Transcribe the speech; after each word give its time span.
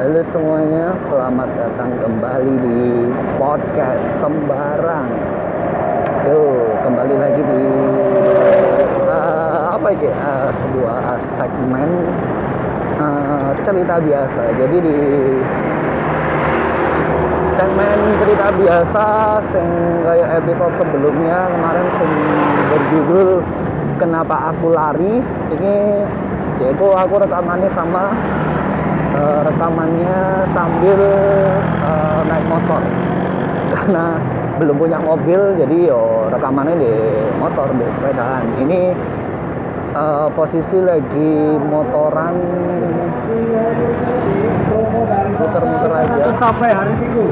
Halo 0.00 0.24
semuanya, 0.32 0.96
selamat 1.12 1.50
datang 1.60 1.92
kembali 2.00 2.54
di 2.64 2.80
podcast 3.36 4.24
Sembarang. 4.24 5.12
Tuh, 6.24 6.72
kembali 6.88 7.14
lagi 7.20 7.42
di 7.44 7.62
uh, 9.12 9.76
apa 9.76 9.92
ya? 10.00 10.08
Uh, 10.16 10.48
sebuah 10.56 11.20
segmen 11.36 11.90
uh, 12.96 13.52
cerita 13.60 14.00
biasa. 14.00 14.56
Jadi 14.56 14.76
di 14.80 14.96
segmen 17.60 17.98
cerita 18.24 18.48
biasa, 18.56 19.04
sing 19.52 19.68
kayak 20.08 20.48
episode 20.48 20.80
sebelumnya 20.80 21.44
kemarin 21.44 21.86
sing 22.00 22.12
berjudul 22.72 23.44
Kenapa 24.00 24.56
Aku 24.56 24.72
Lari. 24.72 25.20
Ini 25.52 25.74
yaitu 26.60 26.86
aku 26.92 27.14
rekamannya 27.20 27.70
sama 27.72 28.12
uh, 29.16 29.40
rekamannya 29.48 30.44
sambil 30.52 31.00
uh, 31.80 32.20
naik 32.28 32.44
motor 32.52 32.80
karena 33.74 34.20
belum 34.60 34.76
punya 34.76 35.00
mobil 35.00 35.56
jadi 35.56 35.88
yo 35.88 36.28
rekamannya 36.28 36.76
di 36.76 36.92
motor 37.40 37.72
di 37.72 37.86
sepedaan 37.96 38.44
ini 38.60 38.92
uh, 39.96 40.28
posisi 40.36 40.78
lagi 40.84 41.32
motoran 41.64 42.36
muter-muter 45.40 45.92
aja 45.96 46.24
sampai 46.36 46.68
hari 46.68 46.92
Minggu. 47.00 47.26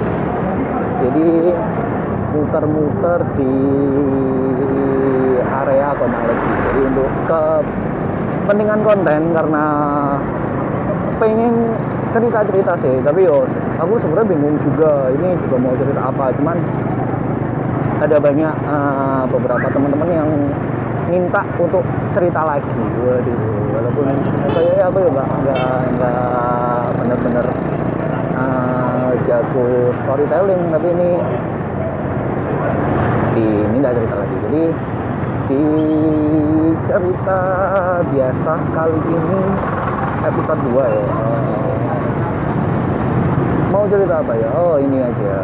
jadi 1.05 1.29
muter-muter 2.33 3.21
di 3.37 3.55
area 5.67 5.95
lagi 5.95 6.49
jadi 6.69 6.81
untuk 6.93 7.11
ke 7.27 7.43
pentingan 8.49 8.81
konten 8.81 9.21
karena 9.37 9.65
pengen 11.19 11.55
cerita-cerita 12.13 12.73
sih. 12.81 12.97
Tapi 13.05 13.29
yo 13.29 13.45
aku 13.77 14.01
sebenarnya 14.01 14.29
bingung 14.33 14.57
juga 14.65 15.13
ini 15.13 15.37
juga 15.47 15.57
mau 15.61 15.75
cerita 15.77 16.01
apa. 16.09 16.33
Cuman 16.39 16.57
ada 17.99 18.17
banyak 18.23 18.55
uh, 18.65 19.23
beberapa 19.29 19.67
teman-teman 19.75 20.09
yang 20.09 20.31
minta 21.11 21.43
untuk 21.61 21.85
cerita 22.15 22.41
lagi. 22.47 22.81
Waduh 23.05 23.59
walaupun 23.69 24.07
kayaknya 24.57 24.85
aku 24.89 24.99
ya 25.05 25.09
nggak 25.13 25.29
nggak 25.99 26.83
bener-bener 26.97 27.47
uh, 28.39 29.11
jago 29.29 29.93
storytelling. 30.07 30.63
Tapi 30.73 30.87
ini 30.89 31.11
ini 33.39 33.77
nggak 33.79 33.95
cerita 33.95 34.15
lagi. 34.17 34.37
Jadi 34.49 34.63
di 35.49 35.65
cerita 36.85 37.41
biasa 38.05 38.53
kali 38.77 39.01
ini 39.09 39.41
episode 40.29 40.61
2 40.77 40.77
ya. 40.93 41.09
Mau 43.73 43.89
cerita 43.89 44.21
apa 44.21 44.33
ya? 44.37 44.49
Oh 44.53 44.77
ini 44.77 45.01
aja. 45.01 45.37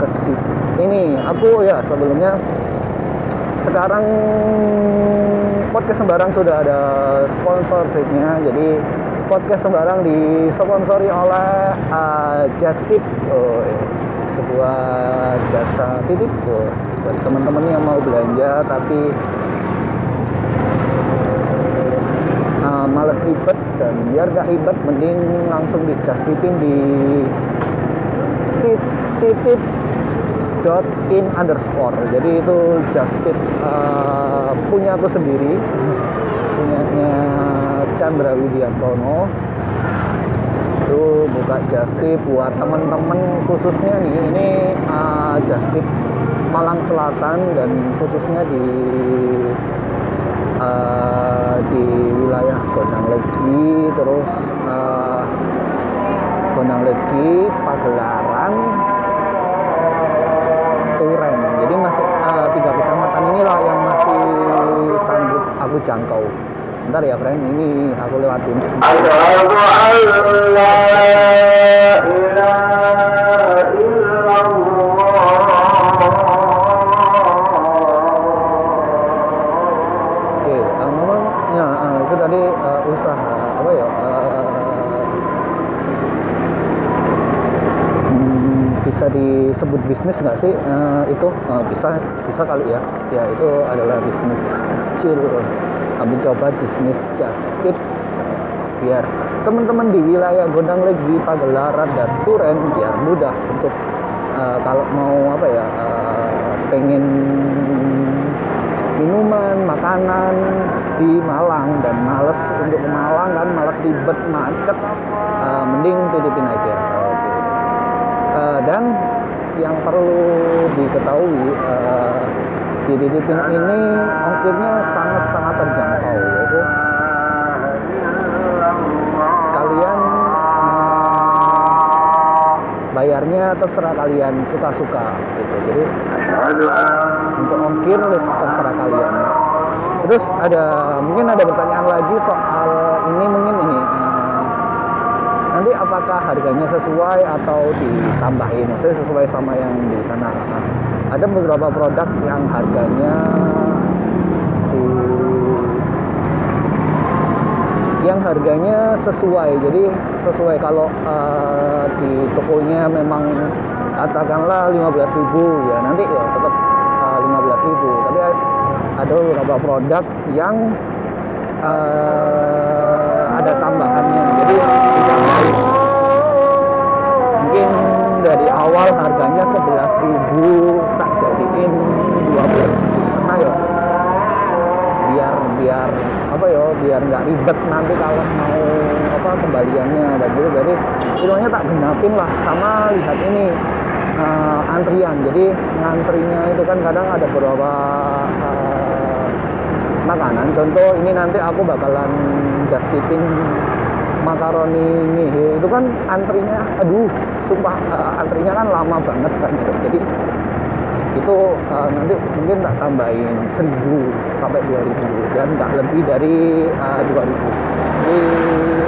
Kesip 0.00 0.38
ini 0.80 1.20
aku 1.20 1.60
ya 1.60 1.84
sebelumnya 1.84 2.40
sekarang 3.68 4.04
podcast 5.76 5.98
sembarang 6.00 6.30
sudah 6.32 6.64
ada 6.64 6.80
sponsorshipnya. 7.36 8.40
Jadi 8.48 8.66
podcast 9.28 9.60
sembarang 9.60 10.08
disponsori 10.08 11.12
oleh 11.12 11.76
uh, 11.92 12.48
Just 12.56 12.80
Tip. 12.88 13.04
Oh, 13.28 13.60
sebuah 14.32 14.80
jasa 15.52 16.00
titip. 16.08 16.32
Oh, 16.48 16.68
buat 17.02 17.18
teman-teman 17.26 17.64
yang 17.66 17.82
mau 17.82 17.98
belanja 17.98 18.62
tapi 18.66 18.98
uh, 22.62 22.86
males 22.86 23.18
ribet 23.26 23.58
dan 23.82 23.94
biar 24.14 24.26
gak 24.30 24.46
ribet 24.46 24.76
mending 24.86 25.18
langsung 25.50 25.82
di 25.82 25.94
just 26.06 26.22
tipin 26.22 26.54
di 26.62 26.76
titip 29.22 29.60
dot 30.62 30.86
in 31.10 31.26
underscore. 31.34 31.94
Jadi 32.14 32.38
itu 32.38 32.58
just 32.94 33.14
tip 33.26 33.38
uh, 33.62 34.54
punya 34.70 34.94
aku 34.94 35.10
sendiri 35.10 35.58
punyanya 36.58 37.12
Chandra 37.98 38.34
Widiantono. 38.38 39.26
Itu 40.86 41.26
buka 41.34 41.56
just 41.66 41.94
tip 41.98 42.18
buat 42.30 42.54
teman-teman 42.62 43.42
khususnya 43.50 43.94
nih 44.06 44.14
ini 44.30 44.48
uh, 44.86 45.42
just 45.50 45.66
tip 45.74 45.86
Malang 46.52 46.84
Selatan 46.84 47.38
dan 47.56 47.70
khususnya 47.96 48.44
di 48.44 48.64
uh, 50.60 51.56
di 51.72 51.84
wilayah 52.12 52.60
Gondang 52.76 53.08
Legi 53.08 53.88
terus 53.96 54.28
uh, 54.68 55.24
Gondang 56.52 56.84
Legi 56.84 57.48
Pagelaran 57.48 58.52
Turen 61.00 61.36
jadi 61.64 61.72
masih 61.72 62.04
uh, 62.04 62.46
tiga 62.52 62.70
kecamatan 62.76 63.22
inilah 63.32 63.58
yang 63.64 63.80
masih 63.88 64.20
sanggup 65.08 65.44
aku 65.56 65.76
jangkau 65.88 66.24
Bentar 66.82 66.98
ya 67.06 67.14
friend, 67.14 67.38
ini 67.46 67.94
aku 67.94 68.18
lewatin. 68.18 68.58
Ilaha 72.10 73.51
sih 90.42 90.50
uh, 90.50 91.06
itu 91.06 91.30
uh, 91.46 91.62
bisa 91.70 92.02
bisa 92.26 92.42
kali 92.42 92.66
ya. 92.66 92.82
Ya 93.14 93.22
itu 93.30 93.48
adalah 93.70 94.02
bisnis 94.02 94.42
kecil. 94.98 95.18
Kami 96.02 96.18
coba 96.26 96.50
bisnis 96.58 96.98
just 97.14 97.42
tip. 97.62 97.78
Biar 98.82 99.06
teman-teman 99.46 99.94
di 99.94 100.02
wilayah 100.02 100.50
Gondang 100.50 100.82
Legi, 100.82 101.14
Pagelaran 101.22 101.86
dan 101.94 102.10
Turen 102.26 102.58
biar 102.74 102.94
mudah 103.06 103.30
untuk 103.54 103.70
uh, 104.34 104.58
kalau 104.66 104.82
mau 104.90 105.38
apa 105.38 105.46
ya 105.46 105.66
uh, 105.78 106.50
pengen 106.74 107.04
minuman, 108.98 109.62
makanan 109.62 110.34
di 110.98 111.22
Malang 111.22 111.78
dan 111.86 111.94
males 112.02 112.38
untuk 112.66 112.82
ke 112.82 112.88
Malang 112.90 113.30
kan 113.38 113.48
males 113.54 113.78
ribet 113.86 114.18
macet 114.34 114.78
uh, 115.38 115.62
mending 115.70 115.98
titipin 116.10 116.46
aja. 116.50 116.74
Dan 118.62 118.94
yang 119.62 119.78
perlu 119.86 120.66
diketahui 120.74 121.54
uh, 121.54 122.26
di 122.90 122.98
ini 122.98 123.80
ongkirnya 124.02 124.72
sangat-sangat 124.90 125.54
terjangkau 125.62 126.18
yaitu 126.18 126.60
kalian 129.54 129.98
uh, 130.34 132.58
bayarnya 132.90 133.54
terserah 133.62 133.94
kalian 133.94 134.34
suka-suka 134.50 135.14
gitu. 135.38 135.54
Jadi 135.70 135.84
untuk 137.38 137.58
ongkir 137.62 138.02
terserah 138.18 138.74
kalian. 138.74 139.14
Terus 140.02 140.26
ada 140.42 140.62
mungkin 141.06 141.30
ada 141.30 141.46
pertanyaan 141.46 141.86
lagi 141.86 142.18
soal 142.26 142.70
ini 143.14 143.24
mungkin 143.30 143.54
ini 143.62 143.78
uh, 143.78 144.01
nanti 145.62 145.78
apakah 145.78 146.18
harganya 146.18 146.66
sesuai 146.74 147.22
atau 147.22 147.70
ditambahin? 147.78 148.66
Maksudnya 148.66 148.98
sesuai 148.98 149.30
sama 149.30 149.54
yang 149.54 149.70
di 149.94 150.02
sana. 150.10 150.34
Ada 151.14 151.22
beberapa 151.22 151.70
produk 151.70 152.08
yang 152.26 152.50
harganya 152.50 153.14
di 154.74 154.82
yang 158.02 158.18
harganya 158.26 158.98
sesuai. 159.06 159.62
Jadi 159.62 159.86
sesuai 160.26 160.58
kalau 160.58 160.90
uh, 161.06 161.86
di 162.02 162.26
tokonya 162.34 162.90
memang 162.90 163.30
katakanlah 163.94 164.66
15.000 164.74 165.70
ya 165.70 165.78
nanti 165.78 166.02
ya 166.02 166.22
tetap 166.34 166.54
uh, 167.06 167.18
15.000 167.22 168.06
tapi 168.10 168.18
ada 168.98 169.12
beberapa 169.14 169.54
produk 169.62 170.04
yang 170.34 170.74
uh, 171.62 173.30
ada 173.38 173.52
tambahannya. 173.62 174.22
Jadi 174.42 174.56
dari 178.22 178.46
awal 178.48 178.88
harganya 178.94 179.44
11.000 179.50 180.98
tak 180.98 181.10
jadiin 181.18 181.72
12 182.38 183.28
nah 183.28 183.36
ya 183.38 183.52
biar 185.12 185.34
biar 185.60 185.88
apa 186.32 186.46
ya 186.48 186.64
biar 186.80 187.00
nggak 187.04 187.22
ribet 187.28 187.58
nanti 187.68 187.92
kalau 188.00 188.24
mau 188.40 188.62
apa 189.22 189.30
kembaliannya 189.38 190.06
dan 190.18 190.30
gitu. 190.34 190.48
Jadi 190.50 190.72
istilahnya 191.14 191.48
tak 191.52 191.62
genapin 191.70 192.12
lah. 192.18 192.30
Sama 192.42 192.90
lihat 192.90 193.18
ini 193.22 193.44
uh, 194.18 194.60
antrian. 194.66 195.16
Jadi 195.30 195.44
ngantrinya 195.78 196.40
itu 196.50 196.62
kan 196.66 196.78
kadang 196.82 197.06
ada 197.06 197.26
beberapa 197.30 197.70
uh, 198.42 199.26
makanan. 200.10 200.46
Contoh 200.58 200.88
ini 200.98 201.14
nanti 201.14 201.38
aku 201.38 201.62
bakalan 201.62 202.10
just 202.66 202.86
tipin 202.90 203.22
makaroni 204.22 204.86
ngehe 205.18 205.46
itu 205.58 205.66
kan 205.68 205.84
antrinya 206.08 206.58
aduh 206.78 207.10
sumpah 207.50 207.76
eh, 207.90 208.12
antrinya 208.22 208.52
kan 208.54 208.66
lama 208.70 208.96
banget 209.02 209.32
kan 209.42 209.50
gitu. 209.54 209.72
jadi 209.90 209.98
itu 211.12 211.38
eh, 211.68 211.88
nanti 211.92 212.14
mungkin 212.40 212.58
tak 212.64 212.74
tambahin 212.80 213.36
1000 213.58 214.40
sampai 214.40 214.60
2000 214.64 215.36
dan 215.36 215.48
tak 215.60 215.70
lebih 215.76 216.00
dari 216.08 216.36
eh, 216.66 217.00
2000 217.10 217.22
jadi 218.02 218.18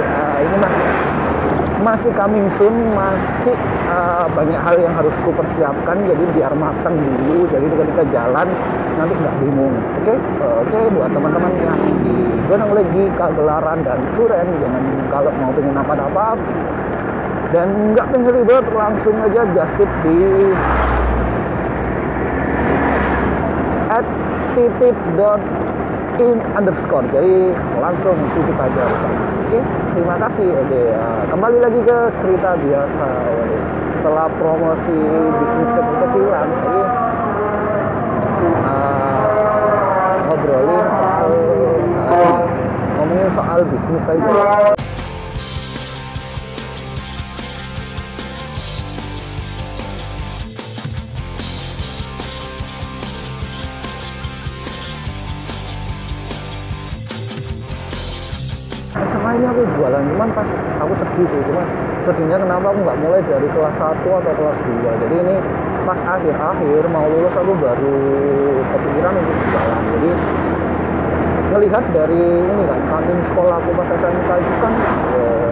eh, 0.03 0.37
ini 0.43 0.55
masih 0.59 0.85
masih 1.83 2.11
coming 2.15 2.47
soon 2.55 2.95
masih 2.95 3.55
eh, 3.89 4.25
banyak 4.31 4.59
hal 4.63 4.75
yang 4.79 4.93
harus 4.95 5.11
ku 5.27 5.31
persiapkan 5.35 5.97
jadi 6.07 6.23
biar 6.37 6.53
matang 6.55 6.95
dulu. 6.95 7.49
Jadi 7.51 7.65
ketika 7.67 8.03
jalan 8.15 8.47
nanti 8.95 9.13
nggak 9.19 9.35
bingung. 9.43 9.75
Oke? 9.99 10.15
Eh, 10.15 10.55
oke 10.63 10.79
buat 10.95 11.09
teman-teman 11.11 11.51
yang 11.59 11.79
di 12.05 12.15
Gunung 12.47 12.71
Legi 12.77 13.05
Kagelaran 13.19 13.83
dan 13.83 13.99
Curen 14.15 14.47
jangan 14.63 14.83
kalau 15.11 15.31
mau 15.41 15.51
pengen 15.51 15.75
apa-apa. 15.75 16.27
Dan 17.51 17.67
nggak 17.93 18.07
pengen 18.11 18.31
ribet 18.31 18.65
langsung 18.71 19.15
aja 19.25 19.41
just 19.51 19.73
tip 19.79 19.91
di 20.03 20.17
at 23.91 24.07
in 26.15 26.39
underscore. 26.55 27.03
Jadi 27.11 27.51
langsung 27.79 28.15
titip 28.35 28.57
aja 28.59 28.83
sana 29.03 29.24
oke 29.55 29.91
terima 29.95 30.15
kasih. 30.19 30.49
Oke 30.51 30.79
ya, 30.91 31.05
kembali 31.31 31.57
lagi 31.63 31.79
ke 31.83 31.97
cerita 32.19 32.49
biasa. 32.59 33.09
Setelah 33.95 34.27
promosi 34.37 34.97
bisnis 35.39 35.69
kecil-kecilan 35.71 35.94
sedih 61.15 61.31
sih 61.31 61.41
cuman 61.47 61.65
sedihnya 62.03 62.37
kenapa 62.43 62.75
aku 62.75 62.79
nggak 62.83 62.99
mulai 62.99 63.21
dari 63.23 63.47
kelas 63.55 63.75
1 63.79 64.03
atau 64.03 64.33
kelas 64.35 64.59
2 64.83 65.01
jadi 65.07 65.15
ini 65.23 65.35
pas 65.87 65.99
akhir-akhir 66.03 66.83
mau 66.91 67.07
lulus 67.07 67.31
aku 67.39 67.55
baru 67.55 67.95
kepikiran 68.75 69.13
untuk 69.15 69.35
jualan 69.47 69.83
jadi 69.95 70.11
melihat 71.55 71.83
dari 71.95 72.19
ini 72.19 72.63
kan 72.67 72.79
kantin 72.91 73.19
sekolah 73.31 73.55
aku 73.63 73.69
pas 73.79 73.87
SMK 73.95 74.29
itu 74.43 74.53
kan 74.59 74.73
eh, 75.15 75.49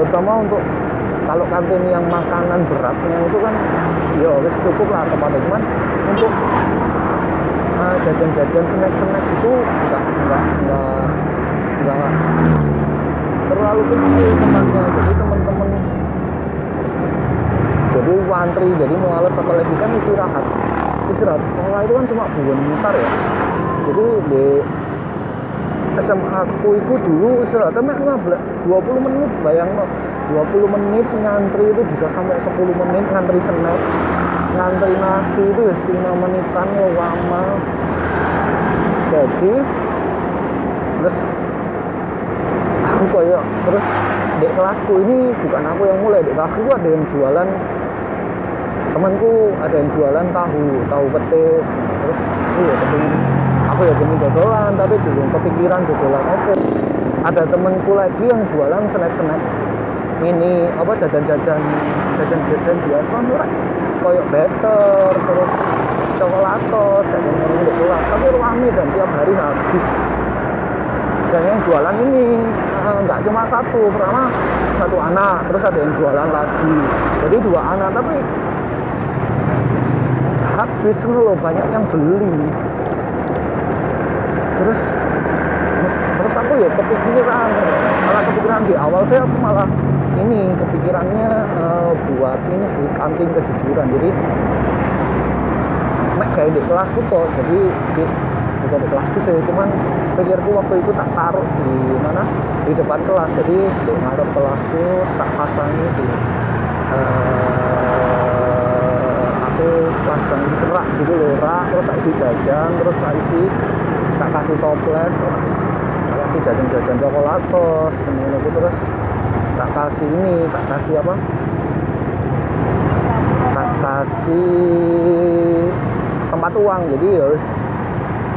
terutama 0.00 0.32
untuk 0.40 0.62
kalau 1.28 1.44
kantin 1.52 1.84
yang 1.84 2.04
makanan 2.08 2.64
beratnya 2.64 3.18
itu 3.28 3.38
kan 3.44 3.54
ya 4.24 4.32
wis 4.40 4.56
cukup 4.64 4.88
lah 4.88 5.04
tempatnya. 5.04 5.38
Cuman 5.46 5.62
untuk 6.16 6.32
eh, 7.76 7.96
jajan-jajan 8.08 8.64
snack-snack 8.72 9.24
itu 9.36 9.52
enggak 9.52 10.02
enggak 10.16 10.44
enggak 10.64 10.96
enggak 11.84 12.79
terlalu 13.50 13.82
kecil 13.90 14.28
tempatnya. 14.38 14.82
Jadi 14.94 15.12
teman-teman 15.18 15.68
jadi 17.90 18.14
wantri 18.30 18.68
jadi 18.78 18.94
males 19.02 19.34
apalagi 19.34 19.74
kan 19.76 19.90
istirahat. 19.98 20.44
Istirahat 21.10 21.42
sekolah 21.42 21.78
itu 21.82 21.92
kan 21.98 22.04
cuma 22.06 22.24
bentar 22.30 22.94
ya. 22.94 23.10
Jadi 23.90 24.04
di 24.30 24.44
SMA 25.98 26.30
aku 26.46 26.78
itu 26.78 26.94
dulu 27.02 27.42
istirahatnya 27.42 27.82
mek 27.82 27.98
15 27.98 28.70
20 28.70 29.06
menit 29.10 29.30
bayang 29.42 29.70
no 29.74 29.84
20 30.30 30.70
menit 30.70 31.06
ngantri 31.18 31.66
itu 31.66 31.82
bisa 31.90 32.06
sampai 32.14 32.38
10 32.38 32.54
menit 32.78 33.04
ngantri 33.10 33.42
snack 33.42 33.80
ngantri 34.54 34.94
nasi 35.02 35.42
itu 35.42 35.62
ya 35.66 35.76
5 36.14 36.22
menitan 36.22 36.68
lama 36.94 37.44
jadi 39.10 39.54
terus 41.02 41.16
kayak 43.30 43.44
terus 43.62 43.86
di 44.42 44.46
kelasku 44.58 44.92
ini 45.06 45.18
bukan 45.38 45.62
aku 45.70 45.82
yang 45.86 45.98
mulai 46.02 46.20
di 46.26 46.32
kelasku 46.34 46.66
ada 46.66 46.88
yang 46.90 47.04
jualan 47.14 47.48
temanku 48.90 49.32
ada 49.62 49.74
yang 49.78 49.88
jualan 49.94 50.26
tahu 50.34 50.64
tahu 50.90 51.04
petis 51.14 51.66
terus 51.70 52.18
aku 52.50 52.60
ya 52.66 52.74
kepingin 52.74 53.12
aku 53.70 53.80
ya 53.86 53.94
pengen 53.94 54.18
dodolan 54.18 54.72
tapi 54.74 54.94
belum 54.98 55.26
kepikiran 55.30 55.80
dodolan 55.86 56.24
oke 56.26 56.54
ada 57.20 57.42
temanku 57.46 57.92
lagi 57.94 58.24
yang 58.26 58.42
jualan 58.50 58.82
snack 58.90 59.14
snack 59.14 59.42
ini 60.20 60.68
apa 60.76 60.92
jajan-jajan 61.00 61.60
jajan-jajan 62.20 62.76
biasa 62.84 63.14
murah. 63.24 63.50
Kayak 64.00 64.26
better 64.32 65.12
terus 65.16 65.52
coklatos 66.20 67.06
yang 67.08 67.24
ngomong 67.24 67.72
kelas 67.80 68.04
tapi 68.12 68.26
rame 68.36 68.68
dan 68.76 68.86
tiap 68.92 69.10
hari 69.16 69.32
habis. 69.32 69.86
Dan 71.30 71.42
yang 71.46 71.58
jualan 71.64 71.96
ini 72.04 72.24
nggak 73.06 73.20
cuma 73.26 73.42
satu. 73.46 73.80
Pertama 73.94 74.22
satu 74.78 74.96
anak. 74.98 75.36
Terus 75.50 75.62
ada 75.66 75.78
yang 75.78 75.92
jualan 75.98 76.28
lagi. 76.34 76.76
Jadi 77.26 77.36
dua 77.44 77.60
anak. 77.76 77.88
Tapi 77.94 78.16
habis 80.58 80.98
loh. 81.06 81.34
Banyak 81.38 81.66
yang 81.70 81.84
beli. 81.88 82.36
Terus 84.60 84.80
terus 86.20 86.34
aku 86.34 86.52
ya 86.58 86.68
kepikiran. 86.74 87.48
Malah 88.10 88.22
kepikiran 88.28 88.60
di 88.66 88.74
awal 88.76 89.02
saya 89.06 89.22
aku 89.24 89.36
malah 89.38 89.68
ini 90.20 90.52
kepikirannya 90.58 91.30
eh, 91.56 91.90
buat 92.12 92.40
ini 92.50 92.66
sih 92.76 92.86
kantin 92.98 93.28
kejujuran. 93.32 93.86
Jadi 93.94 94.10
kayak 96.34 96.50
di 96.56 96.60
kelasku 96.64 97.00
kok. 97.10 97.26
Jadi 97.36 97.60
di 97.98 98.04
di 98.78 98.86
kelasku 98.86 99.18
sih 99.26 99.34
cuman 99.50 99.66
pikirku 100.14 100.54
waktu 100.54 100.78
itu 100.78 100.94
tak 100.94 101.10
taruh 101.16 101.42
di 101.42 101.98
mana? 101.98 102.22
Di 102.68 102.72
depan 102.76 103.00
kelas. 103.02 103.30
Jadi 103.40 103.56
di 103.58 103.92
ngadep 103.98 104.28
kelasku 104.30 104.84
tak 105.18 105.30
pasangi 105.34 105.86
di 105.98 106.06
eh, 106.94 107.50
aku 109.50 109.68
pasang 110.06 110.44
rak 110.70 110.86
gitu 111.02 111.12
loh 111.18 111.34
rak 111.42 111.64
terus 111.74 111.84
tak 111.90 111.96
isi 111.98 112.10
jajan 112.20 112.70
terus 112.78 112.96
tak 113.02 113.12
isi 113.18 113.42
tak 114.20 114.28
kasih 114.36 114.56
toples 114.62 115.12
tak 115.18 115.34
kasih 116.22 116.40
jajan-jajan 116.46 116.96
coklatos 117.02 117.94
kemudian 118.06 118.38
aku 118.38 118.50
terus 118.54 118.76
tak 119.60 119.76
kasih 119.76 120.08
ini 120.08 120.48
tak 120.48 120.64
kasih 120.72 120.94
apa? 121.04 121.14
Tak 123.52 123.70
kasih 123.84 125.68
tempat 126.32 126.52
uang. 126.56 126.82
Jadi 126.96 127.06
ya 127.12 127.24
wis 127.28 127.44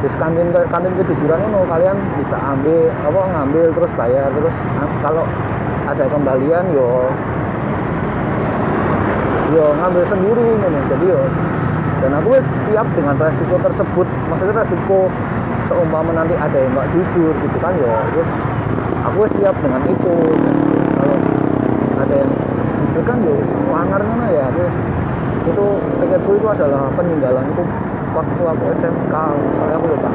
di 0.04 0.08
kantin 0.20 0.52
kantin 0.52 0.92
kejujuran 1.00 1.40
itu 1.40 1.60
kalian 1.64 1.96
bisa 2.20 2.36
ambil 2.36 2.92
apa 2.92 3.20
ngambil 3.32 3.64
terus 3.72 3.92
bayar 3.96 4.28
terus 4.36 4.56
nah, 4.76 4.88
kalau 5.00 5.24
ada 5.88 6.04
kembalian 6.12 6.64
yo 6.76 7.08
yo 9.56 9.64
ngambil 9.80 10.04
sendiri 10.12 10.44
ini 10.44 10.80
jadi 10.92 11.04
yo 11.08 11.20
dan 12.04 12.20
aku 12.20 12.36
siap 12.68 12.84
dengan 12.92 13.16
resiko 13.16 13.56
tersebut. 13.64 14.04
Maksudnya 14.28 14.60
resiko 14.60 15.08
seumpama 15.72 16.12
nanti 16.12 16.36
ada 16.36 16.52
yang 16.52 16.76
nggak 16.76 16.92
jujur 16.92 17.32
gitu 17.32 17.58
kan 17.64 17.72
yo 17.80 17.88
wis 18.12 18.28
aku 19.08 19.24
siap 19.40 19.56
dengan 19.64 19.88
itu. 19.88 20.14
Kalau 21.00 21.16
ada 21.96 22.12
yang 22.12 22.30
jujur 22.92 23.02
kan 23.08 23.18
yo 23.24 23.34
ngono 23.72 24.26
ya 24.36 24.52
terus 24.52 24.74
itu 25.48 25.64
pikirku 25.96 26.30
itu 26.36 26.46
adalah 26.52 26.92
peninggalanku 26.92 27.64
waktu 28.14 28.42
aku 28.46 28.64
SMK 28.78 29.14
soalnya 29.58 29.76
aku 29.76 29.86
udah 29.90 30.12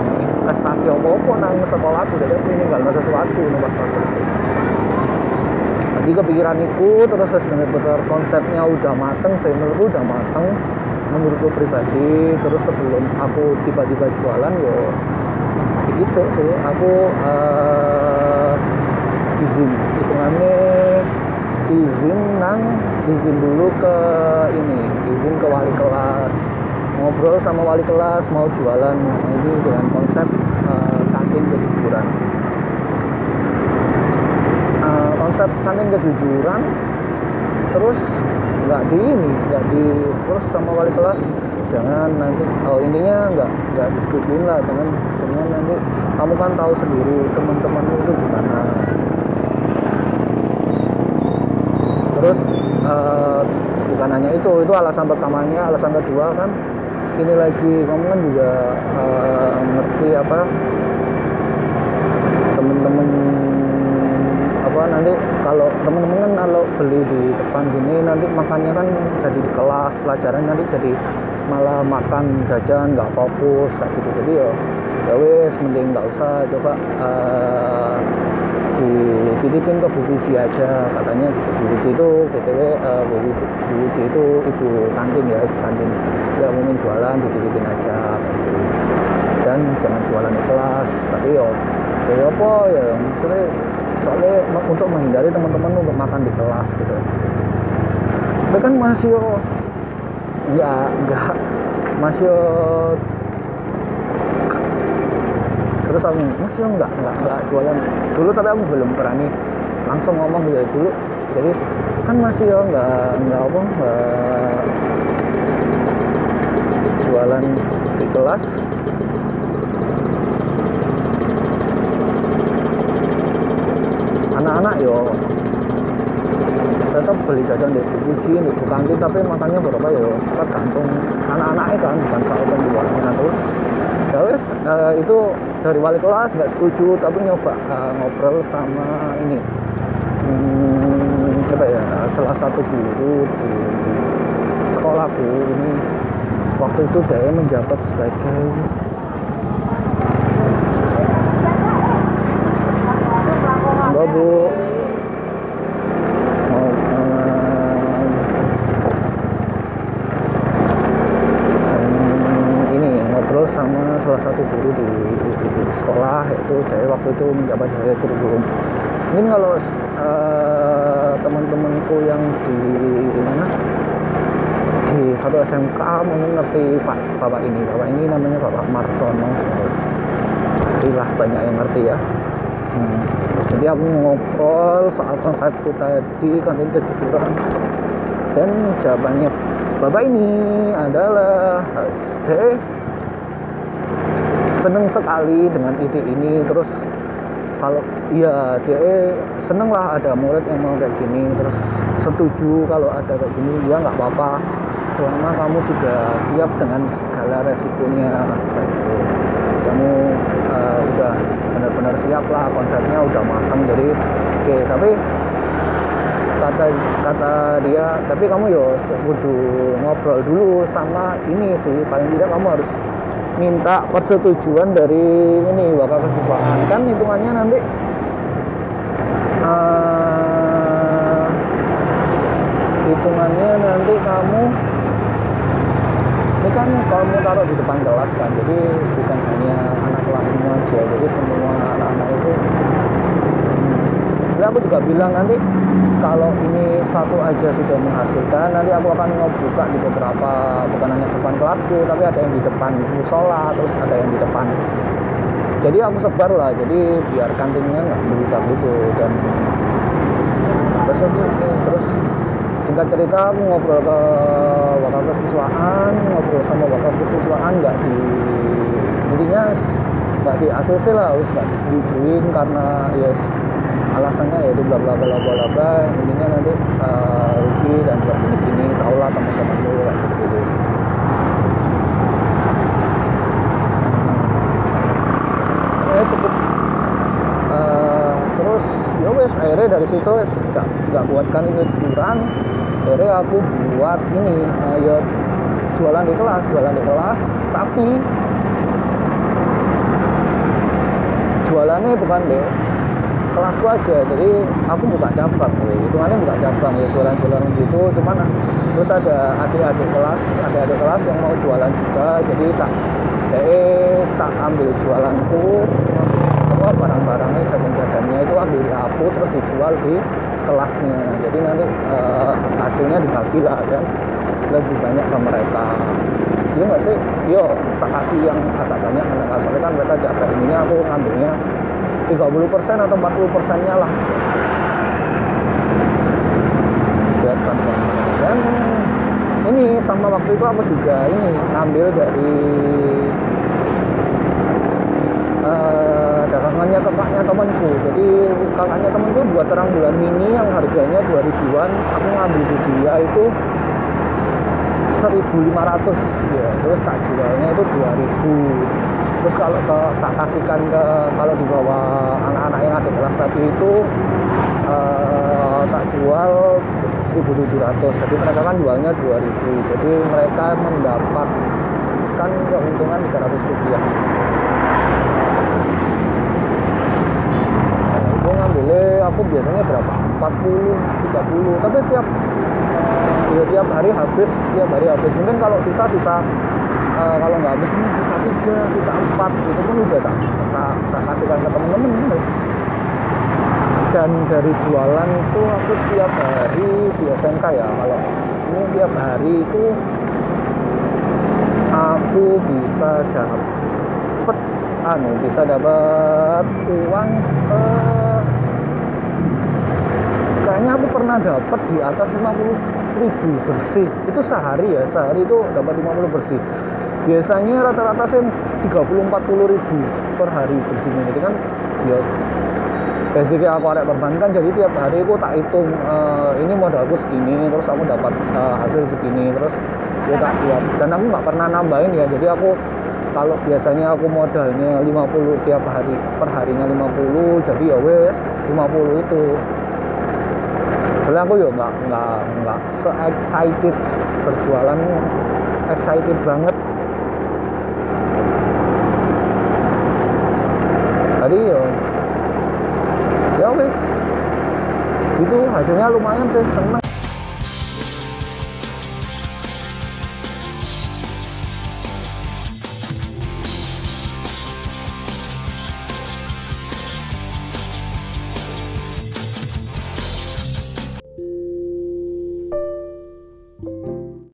prestasi 0.48 0.86
apa-apa 0.88 1.34
nang 1.44 1.56
sekolahku 1.68 2.14
jadi 2.24 2.34
aku 2.40 2.48
meninggal 2.48 2.82
sesuatu 2.96 3.42
nang 3.52 3.60
pas 3.60 3.74
pas 3.76 3.90
jadi 6.00 6.26
kepikiran 6.26 6.58
itu 6.58 6.90
terus 7.06 7.30
wis 7.30 7.46
bener-bener 7.46 8.02
konsepnya 8.10 8.66
udah 8.66 8.98
mateng 8.98 9.30
saya 9.46 9.54
menurutku 9.54 9.94
udah 9.94 10.02
mateng. 10.02 10.58
Menurutku 11.14 11.54
pribadi 11.54 12.34
terus 12.42 12.62
sebelum 12.66 13.04
aku 13.22 13.54
tiba-tiba 13.68 14.10
jualan 14.18 14.54
yo 14.58 14.78
iki 15.94 16.10
sih 16.10 16.28
sih. 16.34 16.52
Aku 16.66 17.14
eh, 17.14 18.54
izin. 19.44 19.70
Hitungannya 19.70 20.58
izin 21.78 22.20
nang 22.42 22.62
izin 23.06 23.36
dulu 23.38 23.70
ke 23.78 23.98
ini 24.56 24.80
izin 25.14 25.34
ke 25.38 25.46
wali 25.46 25.70
kelas 25.78 25.99
ngobrol 27.20 27.36
sama 27.44 27.68
wali 27.68 27.84
kelas 27.84 28.24
mau 28.32 28.48
jualan. 28.48 28.96
Ini 29.28 29.52
dengan 29.60 29.92
konsep 29.92 30.24
eh, 30.72 31.02
kantin 31.12 31.44
kejujuran. 31.52 32.06
Eh, 34.80 35.12
konsep 35.20 35.50
kantin 35.68 35.88
kejujuran 35.92 36.62
terus 37.76 38.00
nggak 38.72 38.82
di 38.88 39.00
ini 39.04 39.32
nggak 39.52 39.64
di 39.68 39.84
terus 40.00 40.46
sama 40.56 40.72
wali 40.72 40.96
kelas. 40.96 41.20
Jangan 41.76 42.08
nanti 42.24 42.48
oh 42.64 42.80
intinya 42.80 43.28
nggak 43.36 43.50
nggak 43.76 43.88
disetujuin 44.00 44.44
lah 44.48 44.64
dengan 44.64 44.88
dengan 45.20 45.46
nanti 45.60 45.76
kamu 46.16 46.34
kan 46.40 46.52
tahu 46.56 46.72
sendiri 46.80 47.18
teman-temanmu 47.36 47.96
itu 48.00 48.12
gimana. 48.16 48.60
Terus 52.16 52.40
eh, 52.88 53.42
bukan 53.92 54.08
hanya 54.08 54.30
itu 54.32 54.52
itu 54.64 54.72
alasan 54.72 55.04
pertamanya 55.04 55.68
alasan 55.68 55.92
kedua 56.00 56.32
kan 56.40 56.48
ini 57.20 57.34
lagi. 57.36 57.74
Kamu 57.84 58.04
kan 58.08 58.20
juga 58.24 58.52
eh, 58.96 59.56
ngerti 59.76 60.10
apa 60.16 60.40
temen-temen 62.60 63.08
apa 64.60 64.82
nanti 64.92 65.14
kalau 65.48 65.68
temen-temen 65.88 66.18
kan 66.20 66.34
kalau 66.46 66.62
beli 66.78 67.02
di 67.08 67.22
depan 67.32 67.64
gini 67.72 67.96
nanti 68.04 68.26
makannya 68.28 68.72
kan 68.76 68.88
jadi 69.24 69.40
di 69.40 69.52
kelas 69.56 69.94
pelajaran 70.04 70.44
nanti 70.46 70.64
jadi 70.72 70.92
malah 71.50 71.82
makan 71.82 72.46
jajan 72.46 72.94
nggak 72.94 73.10
fokus 73.18 73.72
gitu. 73.74 74.10
Jadi 74.24 74.32
ya 74.38 74.50
ya 75.10 75.14
wes 75.18 75.54
mending 75.64 75.96
nggak 75.96 76.06
usah 76.16 76.46
coba 76.54 76.74
eh, 76.78 77.98
dititipin 78.80 79.78
ke 79.84 79.88
Bu 79.92 80.02
Wiji 80.08 80.34
aja. 80.40 80.70
Katanya 80.96 81.28
gitu. 81.30 81.50
Bu 81.60 81.64
Wiji 81.76 81.90
itu 81.92 82.08
btw 82.32 82.60
eh, 82.80 83.02
Bu 83.06 83.16
Wiji 83.20 84.02
itu 84.08 84.24
ibu 84.48 84.68
kantin 84.96 85.26
ya 85.28 85.40
ibu 85.44 85.56
kantin. 85.60 85.90
Nggak 86.40 86.52
mungkin 86.56 86.76
jualan 86.80 87.16
dititipin 87.20 87.66
aja 87.68 87.98
gitu. 88.24 88.52
Dan 89.44 89.60
jangan 89.84 90.02
jualan 90.12 90.32
di 90.32 90.42
kelas 90.48 90.90
tapi 91.10 91.28
yo 91.36 91.48
ya 92.10 92.26
apa 92.26 92.52
ya 92.74 92.86
maksudnya 92.98 93.44
soalnya 94.02 94.34
untuk 94.66 94.88
menghindari 94.90 95.30
teman-teman 95.30 95.72
untuk 95.78 95.96
makan 95.96 96.22
di 96.26 96.32
kelas 96.34 96.68
gitu. 96.74 96.96
Tapi 98.50 98.58
kan 98.64 98.74
masih 98.82 99.14
ya 100.58 100.90
enggak. 100.90 101.38
Masih 102.00 102.32
terus 105.90 106.06
aku 106.06 106.22
masih 106.22 106.62
yo 106.62 106.68
enggak 106.70 106.92
enggak 107.02 107.16
enggak 107.18 107.40
jualan. 107.50 107.78
Dulu 108.14 108.30
tapi 108.30 108.48
aku 108.54 108.64
belum 108.70 108.90
berani 108.94 109.28
langsung 109.90 110.16
ngomong 110.22 110.46
ya 110.54 110.62
dulu. 110.70 110.94
Jadi 111.34 111.52
kan 112.06 112.16
masih 112.22 112.46
yo 112.46 112.60
enggak 112.70 113.18
enggak 113.18 113.42
apa 113.42 113.60
enggak 113.66 114.58
jualan 117.10 117.44
di 117.98 118.06
kelas. 118.14 118.44
Anak-anak 124.38 124.76
yo 124.86 124.98
tetap 126.90 127.18
beli 127.26 127.42
jajan 127.50 127.70
di 127.74 127.82
buji 127.82 128.34
di 128.46 128.94
tapi 128.98 129.20
makannya 129.26 129.58
berapa 129.62 129.88
yo 129.94 130.10
tergantung 130.38 130.90
anak-anaknya 131.34 131.78
kan 131.82 131.96
bukan 131.98 132.22
soal 132.30 132.44
penjualannya. 132.46 133.12
Terus 133.18 133.38
ya 134.10 134.20
wes 134.26 134.44
eh, 134.70 134.94
itu 135.02 135.18
dari 135.60 135.80
wali 135.80 136.00
kelas 136.00 136.32
nggak 136.32 136.52
setuju 136.56 136.96
tapi 137.00 137.20
nyoba 137.24 137.54
eh, 137.56 137.92
ngobrol 138.00 138.38
sama 138.52 138.88
ini. 139.24 139.40
Hmm, 140.20 141.50
apa 141.50 141.66
ya 141.66 141.84
salah 142.14 142.36
satu 142.38 142.62
guru 142.62 143.26
di 143.26 143.52
sekolahku 144.78 145.26
ini 145.26 145.72
waktu 146.62 146.82
itu 146.86 147.00
dia 147.10 147.32
menjabat 147.34 147.80
sebagai 147.90 148.38
enggak 153.90 154.06
bu 154.14 154.28
mau 156.50 156.68
em, 161.70 161.94
ini 162.76 162.90
ngobrol 163.12 163.46
sama 163.52 163.98
salah 164.06 164.22
satu 164.24 164.42
guru 164.44 164.70
di, 164.78 164.86
di- 165.20 165.38
di 165.42 165.64
sekolah 165.84 166.24
yaitu 166.32 166.56
saya 166.70 166.86
waktu 166.88 167.10
itu 167.14 167.26
menjabat 167.34 167.68
sebagai 167.74 167.96
guru 168.04 168.16
guru 168.22 168.38
mungkin 169.10 169.26
kalau 169.34 169.52
eh, 169.58 171.12
teman-temanku 171.26 171.96
yang 172.06 172.22
di, 172.46 172.56
di 173.10 173.22
mana 173.26 173.46
di 174.90 175.02
mungkin 175.78 176.32
ngerti 176.40 176.64
pak 176.84 176.98
bapak 177.22 177.42
ini. 177.46 177.62
Bapak 177.70 177.88
ini 177.92 178.04
namanya 178.10 178.38
bapak 178.42 178.66
Martono 178.72 179.30
pastilah 180.80 181.10
banyak 181.20 181.42
yang 181.44 181.56
ngerti 181.60 181.82
ya. 181.92 181.98
Hmm. 182.70 183.00
Jadi 183.50 183.66
aku 183.68 183.84
ngobrol 183.84 184.84
soal 184.96 185.16
konsepku 185.20 185.76
tadi 185.76 186.32
konten 186.46 186.70
kejujuran 186.72 187.34
dan 188.38 188.50
jawabannya 188.80 189.30
bapak 189.84 190.02
ini 190.08 190.30
adalah 190.72 191.66
SD. 191.76 192.30
Seneng 194.64 194.88
sekali 194.92 195.52
dengan 195.52 195.76
ide 195.80 196.00
ini. 196.04 196.44
Terus 196.48 196.68
kalau 197.60 197.84
iya 198.16 198.60
dia 198.64 199.16
seneng 199.48 199.72
lah 199.72 200.00
ada 200.00 200.16
murid 200.16 200.48
yang 200.48 200.64
mau 200.64 200.80
kayak 200.80 200.96
gini. 201.00 201.28
Terus 201.36 201.56
setuju 202.08 202.68
kalau 202.72 202.88
ada 202.92 203.20
kayak 203.20 203.34
gini. 203.36 203.68
Ya 203.68 203.84
nggak 203.84 203.96
apa-apa 204.00 204.59
selama 205.00 205.32
kamu 205.32 205.60
sudah 205.64 206.00
siap 206.28 206.52
dengan 206.60 206.82
segala 206.92 207.38
resikonya 207.48 208.12
gitu. 208.52 208.96
kamu 209.64 209.90
eh, 210.52 210.80
udah 210.92 211.14
benar-benar 211.56 211.96
siap 212.04 212.26
lah 212.28 212.52
konsepnya 212.52 213.00
udah 213.08 213.24
matang 213.24 213.64
jadi 213.64 213.88
oke 213.96 214.56
tapi 214.68 214.90
kata 216.40 216.66
kata 217.08 217.32
dia 217.64 217.86
tapi 218.12 218.24
kamu 218.28 218.52
yo 218.52 218.76
kudu 219.08 219.36
ngobrol 219.80 220.20
dulu 220.28 220.68
sama 220.76 221.16
ini 221.32 221.56
sih 221.64 221.80
paling 221.88 222.12
tidak 222.20 222.28
kamu 222.36 222.60
harus 222.60 222.70
minta 223.40 223.88
persetujuan 223.96 224.76
dari 224.76 225.06
ini 225.40 225.80
bakal 225.80 226.04
kesiswaan 226.04 226.60
kan 226.68 226.84
hitungannya 226.84 227.32
nanti 227.40 227.58
eh, 229.48 231.26
hitungannya 232.92 233.50
nanti 233.64 233.94
kamu 234.04 234.44
ini 236.50 236.58
kan 236.58 236.70
kamu 236.90 237.22
taruh 237.22 237.46
di 237.46 237.54
depan 237.62 237.78
kelas 237.86 238.10
kan 238.18 238.30
jadi 238.42 238.58
bukan 238.74 239.20
hanya 239.22 239.58
anak 239.86 240.02
kelasmu 240.02 240.48
aja 240.50 240.80
jadi 240.82 241.08
semua 241.14 241.52
anak-anak 241.78 242.08
itu 242.10 242.32
jadi 244.34 244.44
aku 244.50 244.58
juga 244.66 244.80
bilang 244.82 245.12
nanti 245.14 245.38
kalau 246.02 246.34
ini 246.50 246.82
satu 246.90 247.22
aja 247.22 247.54
sudah 247.54 247.78
menghasilkan 247.78 248.50
nanti 248.50 248.72
aku 248.74 248.88
akan 248.98 249.10
ngebuka 249.14 249.64
di 249.70 249.78
beberapa 249.78 250.32
bukan 250.74 250.90
hanya 250.90 251.08
depan 251.14 251.34
kelasku 251.38 251.78
tapi 251.86 252.04
ada 252.10 252.18
yang 252.18 252.34
di 252.34 252.42
depan 252.42 252.72
musola 252.98 253.54
terus 253.54 253.74
ada 253.86 253.94
yang 254.00 254.10
di 254.10 254.18
depan. 254.18 254.46
Jadi 255.60 255.78
aku 255.84 255.98
sebar 256.02 256.32
lah 256.34 256.50
jadi 256.56 256.80
biar 257.14 257.30
kantinnya 257.36 257.84
nggak 257.84 258.00
berita 258.10 258.38
gitu 258.48 258.74
dan 258.96 259.12
terus 260.88 261.00
terus 261.68 261.86
singkat 262.70 262.86
cerita 262.94 263.34
aku 263.34 263.42
ngobrol 263.50 263.82
ke 263.82 264.00
wakil 264.86 265.02
kesiswaan 265.10 265.92
ngobrol 266.14 266.42
sama 266.46 266.66
wakil 266.70 266.94
kesiswaan 267.02 267.54
nggak 267.66 267.76
di 267.82 267.98
intinya 269.10 269.44
nggak 270.22 270.36
di 270.38 270.48
ACC 270.54 270.86
lah 270.94 271.18
harus 271.18 271.28
nggak 271.34 271.48
disetujuin 271.50 272.24
karena 272.30 272.66
yes 273.02 273.20
alasannya 273.98 274.38
yaitu 274.46 274.62
bla 274.64 274.78
bla 274.78 274.94
bla 274.96 275.18
bla 275.18 275.46
bla. 275.52 275.72
Intinya 275.98 276.26
nanti 276.38 276.54
eh, 276.54 277.34
rugi 277.42 277.76
dan 277.84 277.98
buat 278.06 278.18
gini 278.22 278.38
gini 278.46 278.66
tau 278.78 278.96
lah 278.96 279.10
teman-teman 279.12 279.58
lu 279.66 279.72
kayak 279.84 279.96
gitu. 280.20 280.38
Ya 285.90 286.02
cukup. 286.06 286.34
Eh, 287.50 288.14
terus 288.38 288.66
ya 289.00 289.10
wes 289.10 289.34
akhirnya 289.36 289.68
dari 289.68 289.88
situ 289.90 290.12
wes 290.14 290.32
nggak 290.54 290.66
nggak 290.94 291.06
buatkan 291.10 291.44
ini 291.50 291.64
kurang 291.82 292.18
akhirnya 292.84 293.12
aku 293.22 293.38
buat 293.78 294.00
ini 294.16 294.36
eh, 294.44 294.78
ya 294.88 294.98
jualan 295.80 296.04
di 296.04 296.14
kelas 296.16 296.44
jualan 296.52 296.74
di 296.76 296.84
kelas 296.84 297.20
tapi 297.56 297.88
jualannya 301.50 301.92
bukan 301.98 302.22
deh 302.30 302.46
kelasku 303.40 303.66
aja 303.72 303.98
jadi 304.10 304.30
aku 304.68 304.84
buka 304.90 305.10
cabang 305.16 305.54
gue 305.64 305.76
hitungannya 305.88 306.18
buka 306.20 306.36
cabang 306.44 306.74
ya 306.76 306.88
jualan-jualan 306.92 307.44
gitu 307.56 307.82
cuman 308.00 308.18
terus 308.76 308.90
ada 308.90 309.18
adik-adik 309.48 309.88
kelas 309.96 310.22
adik-adik 310.50 310.78
kelas 310.78 311.02
yang 311.08 311.18
mau 311.24 311.34
jualan 311.40 311.72
juga 311.72 312.10
jadi 312.26 312.46
tak 312.58 312.72
eh 313.38 314.02
tak 314.18 314.32
ambil 314.44 314.70
jualanku 314.84 315.64
apa 316.70 316.86
barang-barangnya 316.86 317.42
jajan-jajannya 317.50 318.18
itu 318.30 318.34
ambil 318.38 318.62
di 318.62 318.70
aku 318.70 319.06
terus 319.10 319.30
dijual 319.34 319.74
di 319.82 319.98
kelasnya. 320.46 321.02
Jadi 321.26 321.38
nanti 321.42 321.66
eh, 321.66 322.34
hasilnya 322.62 322.98
dibagi 323.02 323.40
lah 323.42 323.58
kan. 323.66 323.84
Lebih 324.54 324.76
banyak 324.78 325.06
ke 325.10 325.18
mereka. 325.18 325.66
Iya 326.54 326.64
nggak 326.70 326.82
sih? 326.86 326.98
Yo 327.34 327.58
tak 327.82 327.90
kasih 327.90 328.20
yang 328.22 328.38
agak 328.62 328.78
banyak 328.86 329.02
mereka 329.02 329.34
soalnya 329.42 329.62
kan 329.66 329.72
mereka 329.74 329.94
jaga 329.98 330.26
ininya 330.30 330.58
aku 330.62 330.76
ngambilnya 330.86 331.32
30% 332.14 332.86
atau 332.86 332.96
40 333.02 333.34
persennya 333.34 333.74
lah. 333.74 333.92
Dan 338.22 338.38
ini 339.50 339.82
sama 339.90 340.06
waktu 340.14 340.38
itu 340.38 340.46
aku 340.46 340.62
juga 340.70 340.98
ini 341.10 341.34
ngambil 341.50 341.86
dari 341.98 342.34
eh, 345.50 345.99
temanku 347.40 347.72
jadi 347.88 348.08
kakaknya 348.60 348.90
temanku 348.92 349.22
buat 349.32 349.48
terang 349.48 349.72
bulan 349.72 349.96
mini 349.96 350.28
yang 350.36 350.48
harganya 350.52 351.00
2000an 351.08 351.72
aku 351.96 352.08
ngambil 352.12 352.44
di 352.44 352.58
dia 352.68 352.94
itu 353.00 353.24
1500 355.00 356.36
ya 356.36 356.50
terus 356.60 356.80
tak 356.84 356.98
jualnya 357.08 357.48
itu 357.56 357.64
2000 357.64 359.24
terus 359.24 359.36
kalau 359.40 359.60
ke, 359.64 359.80
tak 360.04 360.14
kasihkan 360.20 360.62
ke 360.68 360.84
kalau 361.16 361.34
di 361.40 361.46
bawah 361.48 362.20
anak-anak 362.28 362.60
yang 362.60 362.76
ada 362.76 362.90
kelas 362.92 363.16
tadi 363.16 363.42
itu 363.48 363.72
eh, 364.68 365.62
tak 365.72 365.84
jual 365.96 366.32
1700 367.16 368.04
jadi 368.04 368.16
mereka 368.20 368.40
kan 368.44 368.56
jualnya 368.60 368.92
2000 369.00 369.72
jadi 369.72 369.92
mereka 370.12 370.46
mendapatkan 370.60 372.30
keuntungan 372.52 373.00
300 373.08 373.48
rupiah 373.48 373.84
Nah, 377.90 378.06
itu 378.14 378.32
aku 379.20 379.36
biasanya 379.36 379.64
berapa? 379.68 379.94
40 380.24 381.12
30 381.12 381.64
tapi 381.68 381.78
tiap 381.92 382.06
eh, 382.08 383.36
ya 383.36 383.44
tiap 383.52 383.68
hari 383.68 383.90
habis 383.92 384.30
tiap 384.56 384.70
hari 384.72 384.88
habis. 384.88 385.12
Mungkin 385.20 385.36
kalau 385.44 385.60
sisa 385.68 385.84
sisa 385.92 386.16
eh, 386.96 387.16
kalau 387.20 387.36
nggak 387.36 387.54
habis 387.60 387.68
ini 387.68 387.88
sisa 388.00 388.16
tiga 388.24 388.58
sisa 388.72 388.92
empat. 388.96 389.32
Itu 389.44 389.62
pun 389.68 389.76
udah 389.84 390.00
tak 390.00 390.16
tak, 390.56 390.74
tak 390.96 391.02
kasihkan 391.12 391.40
ke 391.44 391.50
temen-temen 391.52 391.92
guys. 392.08 392.28
Dan 393.92 394.10
dari 394.32 394.54
jualan 394.64 395.10
itu 395.12 395.42
aku 395.44 395.72
tiap 395.92 396.12
hari 396.16 396.72
di 396.96 397.06
SMK 397.20 397.46
ya. 397.60 397.68
Kalau 397.68 398.00
ini 398.56 398.64
tiap 398.72 398.92
hari 398.96 399.34
itu 399.44 399.64
aku 401.76 402.26
bisa 402.48 402.92
dapat 403.12 404.38
anu 404.80 405.12
bisa 405.28 405.44
dapat 405.44 406.46
uang 406.72 407.10
se 407.52 408.09
aku 410.80 410.88
pernah 410.96 411.20
dapat 411.20 411.60
di 411.68 411.78
atas 411.84 412.08
50 412.08 413.04
ribu 413.04 413.30
bersih. 413.44 413.88
Itu 414.08 414.24
sehari 414.24 414.68
ya 414.72 414.88
sehari 414.96 415.28
itu 415.28 415.44
dapat 415.52 415.76
50 415.76 416.16
bersih. 416.16 416.40
Biasanya 417.04 417.56
rata-rata 417.68 418.04
saya 418.08 418.24
30-40 418.64 419.52
ribu 419.52 419.80
per 420.16 420.28
hari 420.32 420.56
bersihnya 420.68 421.04
jadi 421.12 421.20
kan 421.24 421.34
ya 421.88 422.00
basically 423.16 423.48
aku 423.48 423.66
arek 423.72 423.88
perbankan 423.88 424.30
jadi 424.36 424.50
tiap 424.52 424.74
hari 424.76 425.00
aku 425.02 425.16
tak 425.16 425.32
hitung 425.40 425.72
eh, 425.72 426.32
ini 426.44 426.54
modalku 426.54 427.00
segini 427.08 427.48
terus 427.50 427.68
aku 427.72 427.84
dapat 427.88 428.14
eh, 428.14 428.56
hasil 428.68 428.84
segini 428.92 429.32
terus 429.32 429.54
ya 430.12 430.16
tak 430.20 430.34
buat. 430.44 430.64
Dan 430.80 430.90
aku 430.96 431.04
nggak 431.08 431.24
pernah 431.28 431.48
nambahin 431.48 431.92
ya 431.96 432.06
jadi 432.08 432.36
aku 432.36 432.56
kalau 433.10 433.36
biasanya 433.42 433.98
aku 433.98 434.06
modalnya 434.06 434.86
50 434.86 435.46
tiap 435.48 435.64
hari 435.66 435.96
per 436.22 436.30
harinya 436.30 436.66
50 436.70 437.48
jadi 437.48 437.64
ya 437.74 437.78
wes 437.82 438.16
50 438.54 439.02
itu 439.02 439.22
soalnya 441.10 441.26
aku 441.26 441.42
ya 441.42 441.50
nggak 441.50 441.74
nggak 441.90 442.18
nggak 442.46 442.60
se 442.86 442.90
excited 443.02 443.76
berjualan 444.30 444.80
excited 445.74 446.18
banget. 446.22 446.56
Tadi 451.18 451.40
ya 451.50 451.62
ya 453.42 453.50
wes 453.58 453.78
itu 455.18 455.38
hasilnya 455.50 455.98
lumayan 455.98 456.30
sih 456.30 456.46
seneng 456.54 456.79